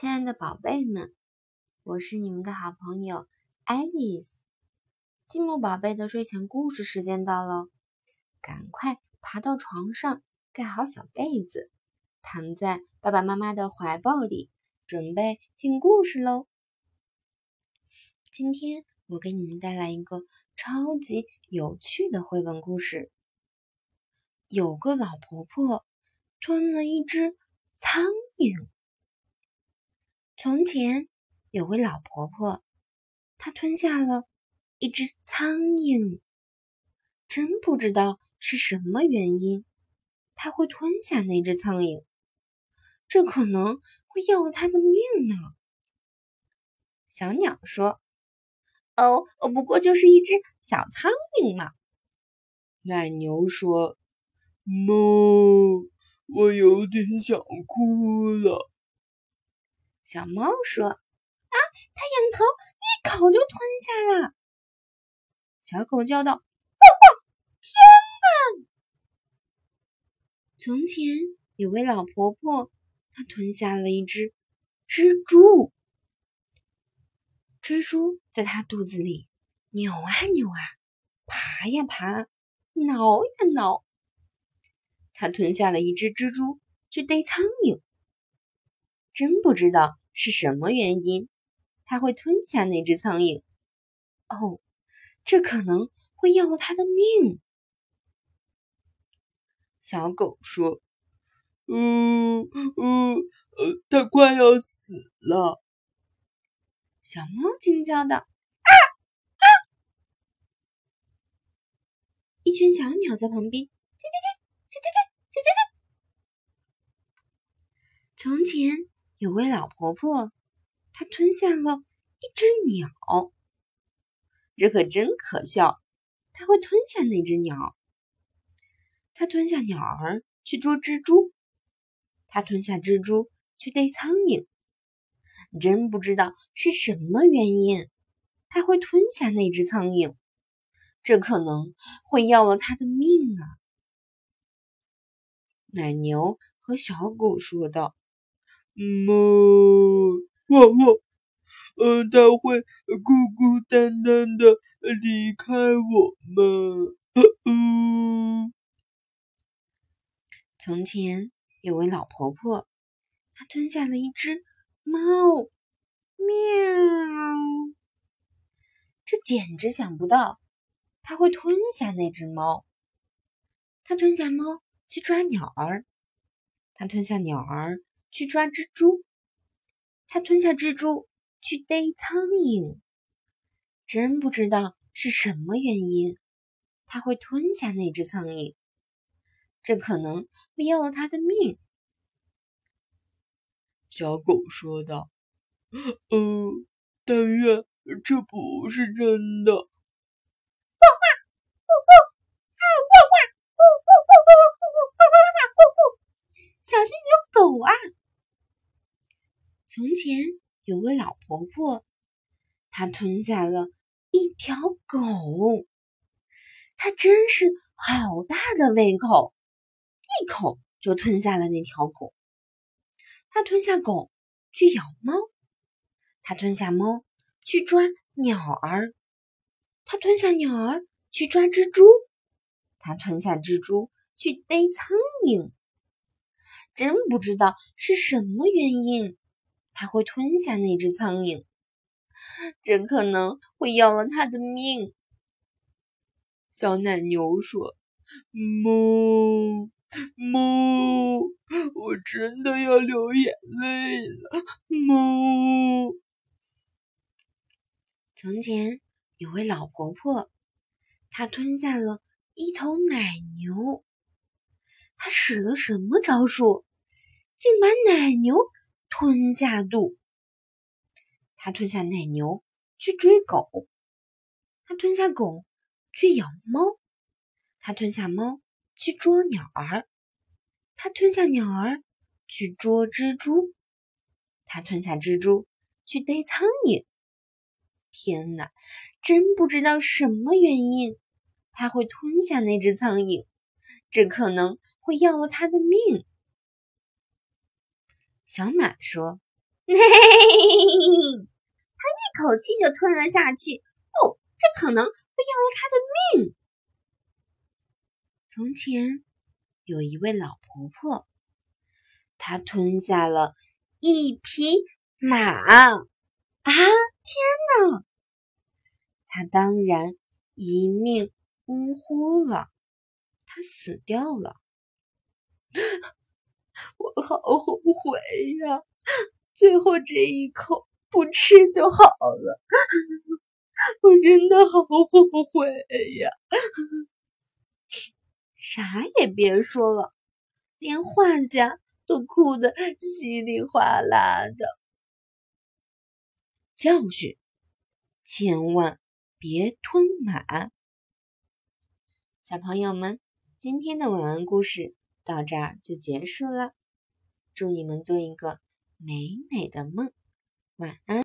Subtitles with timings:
[0.00, 1.14] 亲爱的宝贝们，
[1.82, 3.26] 我是你们的好朋友
[3.64, 4.40] 爱丽丝。
[5.26, 7.68] 积木宝贝的睡前故事时间到了，
[8.40, 10.22] 赶快爬到床上，
[10.54, 11.70] 盖好小被子，
[12.22, 14.48] 躺在爸爸妈妈的怀抱里，
[14.86, 16.46] 准备听故事喽。
[18.32, 20.22] 今天我给你们带来一个
[20.56, 23.12] 超级有趣的绘本故事。
[24.48, 25.84] 有个老婆婆
[26.40, 27.36] 吞了一只
[27.76, 28.02] 苍
[28.38, 28.66] 蝇。
[30.42, 31.06] 从前
[31.50, 32.64] 有位老婆婆，
[33.36, 34.26] 她吞下了
[34.78, 36.18] 一只苍蝇。
[37.28, 39.66] 真不知道是什么原因，
[40.34, 42.04] 她会吞下那只苍蝇。
[43.06, 45.36] 这可能会要了她的命呢。
[47.10, 48.00] 小鸟说
[48.96, 51.12] ：“哦，不过就是一只小苍
[51.42, 51.72] 蝇嘛。”
[52.80, 53.98] 奶牛说
[54.64, 55.90] ：“哞，
[56.28, 58.70] 我有点想哭了。”
[60.10, 61.56] 小猫说：“啊，
[61.94, 62.42] 它仰头
[62.80, 63.48] 一口就吞
[63.78, 64.34] 下了。”
[65.62, 67.22] 小狗叫道：“汪汪！
[67.60, 67.70] 天
[68.20, 68.66] 哪！”
[70.58, 71.06] 从前
[71.54, 72.72] 有位老婆婆，
[73.12, 74.34] 她吞下了一只
[74.88, 75.72] 蜘蛛。
[77.62, 79.28] 蜘蛛在她肚子里
[79.68, 80.58] 扭啊扭啊，
[81.24, 82.26] 爬呀爬，
[82.72, 83.84] 挠呀挠。
[85.14, 87.80] 她吞下了一只蜘蛛去逮苍蝇。
[89.12, 89.99] 真不知道。
[90.22, 91.30] 是什么原因？
[91.86, 93.42] 他会吞下那只苍蝇？
[94.28, 94.60] 哦，
[95.24, 97.40] 这可能会要了他的命。
[99.80, 100.82] 小狗说
[101.72, 105.62] ：“嗯嗯呃，它快要死了。”
[107.02, 108.70] 小猫惊叫道：“啊
[109.40, 109.46] 啊！”
[112.44, 114.36] 一群小鸟在旁边，叽叽叽，
[114.68, 115.00] 叽叽叽，
[115.32, 115.58] 叽叽叽。
[118.18, 118.89] 从前。
[119.20, 120.32] 有位老婆婆，
[120.94, 121.84] 她吞下了
[122.20, 122.88] 一只鸟，
[124.56, 125.78] 这可真可笑。
[126.32, 127.76] 她会吞下那只鸟，
[129.12, 131.34] 她吞下鸟儿去捉蜘蛛，
[132.28, 134.46] 她吞下蜘蛛去逮苍蝇。
[135.60, 137.90] 真不知道是什么原因，
[138.48, 140.14] 她会吞下那只苍蝇，
[141.02, 141.74] 这可能
[142.04, 143.44] 会要了她的命啊！
[145.66, 147.94] 奶牛和小狗说道。
[148.74, 150.96] 么汪汪，
[151.76, 152.60] 呃，他会
[153.02, 154.56] 孤孤单单的
[155.02, 156.96] 离开我们。
[157.44, 158.52] 嗯。
[160.58, 161.30] 从前
[161.62, 162.66] 有位老婆婆，
[163.34, 164.44] 她吞下了一只
[164.82, 164.98] 猫，
[166.16, 166.26] 喵！
[169.04, 170.38] 这简直想不到，
[171.02, 172.64] 她会吞下那只猫。
[173.84, 175.84] 她吞下猫去抓鸟儿，
[176.74, 177.80] 她吞下鸟儿。
[178.10, 179.04] 去抓蜘蛛，
[180.08, 181.08] 他吞下蜘蛛
[181.40, 182.78] 去逮苍蝇。
[183.86, 186.16] 真不知道是什么原因，
[186.86, 188.54] 他会吞下那只苍蝇。
[189.62, 190.26] 这可能
[190.56, 191.58] 会要了他的命。
[193.88, 195.10] 小狗说道
[196.10, 196.66] ：“嗯，
[197.04, 197.64] 但愿
[198.04, 199.52] 这不是真的。”
[200.80, 201.04] 汪汪！
[201.66, 201.92] 汪汪！
[202.56, 202.64] 啊！
[202.90, 203.14] 汪汪！
[203.58, 203.90] 汪汪！
[204.08, 204.40] 汪汪！
[204.98, 205.38] 汪汪！
[205.58, 205.80] 汪汪！
[206.62, 207.68] 小心有狗啊！
[210.10, 210.18] 前
[210.64, 211.84] 有位老婆婆，
[212.72, 213.68] 她吞下了
[214.10, 214.56] 一条
[214.86, 214.98] 狗。
[216.76, 219.32] 她真是好大的胃口，
[220.02, 222.12] 一口就吞下了那条狗。
[223.28, 224.10] 她吞下狗
[224.50, 225.14] 去咬猫，
[226.24, 227.04] 她吞下猫
[227.44, 227.82] 去抓
[228.14, 228.92] 鸟儿，
[229.84, 231.84] 她吞下鸟儿去抓蜘蛛，
[232.80, 235.52] 她吞下蜘蛛去逮苍蝇。
[236.74, 239.16] 真不知道是什么原因。
[239.80, 241.46] 还会吞下那只苍蝇，
[242.62, 244.92] 这可能会要了他的命。
[246.52, 247.74] 小奶牛说
[248.62, 249.70] ：“哞
[250.18, 251.32] 哞，
[251.74, 253.32] 我真的要流眼
[253.62, 255.96] 泪了。”哞。
[258.14, 258.82] 从前
[259.16, 260.30] 有位老婆婆，
[261.08, 262.02] 她吞下了
[262.34, 263.82] 一头奶牛。
[264.98, 266.66] 她使了什么招数，
[267.38, 268.36] 竟把奶牛？
[268.90, 269.96] 吞下肚，
[271.36, 272.44] 他吞下奶牛
[272.76, 273.66] 去追狗，
[274.66, 275.44] 他吞下狗
[275.92, 276.78] 去咬猫，
[277.60, 278.40] 他吞下猫
[278.76, 279.86] 去捉鸟儿，
[280.74, 281.82] 他吞下鸟儿
[282.26, 283.54] 去捉蜘蛛，
[284.44, 285.46] 他吞下蜘蛛
[285.86, 286.84] 去逮苍蝇。
[287.92, 288.50] 天哪，
[289.02, 290.98] 真不知道什么原因
[291.52, 293.24] 他会吞下那只苍蝇，
[293.88, 296.04] 这可能会要了他的命。
[298.30, 299.18] 小马说
[299.66, 299.82] ：“嘿，他
[301.98, 303.56] 一口气就吞了下去。
[303.56, 304.92] 哦，这可能会要了
[305.56, 305.74] 他的
[306.22, 306.36] 命。
[308.28, 309.02] 从前
[309.64, 311.08] 有一位老婆婆，
[312.18, 313.34] 她吞下了
[313.80, 314.64] 一匹
[315.00, 315.18] 马。
[315.18, 315.80] 啊，
[316.44, 316.54] 天
[317.48, 317.84] 哪！
[319.08, 319.96] 她当然
[320.36, 321.10] 一命
[321.46, 322.48] 呜呼了，
[323.26, 324.36] 她死掉了。
[326.78, 327.98] 我好后悔
[328.44, 328.62] 呀！
[329.34, 332.40] 最后这一口不吃就好了，
[333.82, 334.86] 我真的好后
[335.32, 335.48] 悔
[336.00, 336.10] 呀！
[338.36, 338.62] 啥
[338.98, 339.94] 也别说了，
[340.58, 344.46] 连画家都哭得稀里哗啦的。
[346.56, 347.16] 教训：
[348.04, 348.78] 千万
[349.18, 350.50] 别吞马。
[352.24, 353.00] 小朋友们，
[353.38, 354.74] 今天的晚安故事
[355.04, 356.54] 到这儿就结束了。
[357.34, 358.40] 祝你们做一个
[358.76, 359.92] 美美的梦，
[360.56, 360.98] 晚安。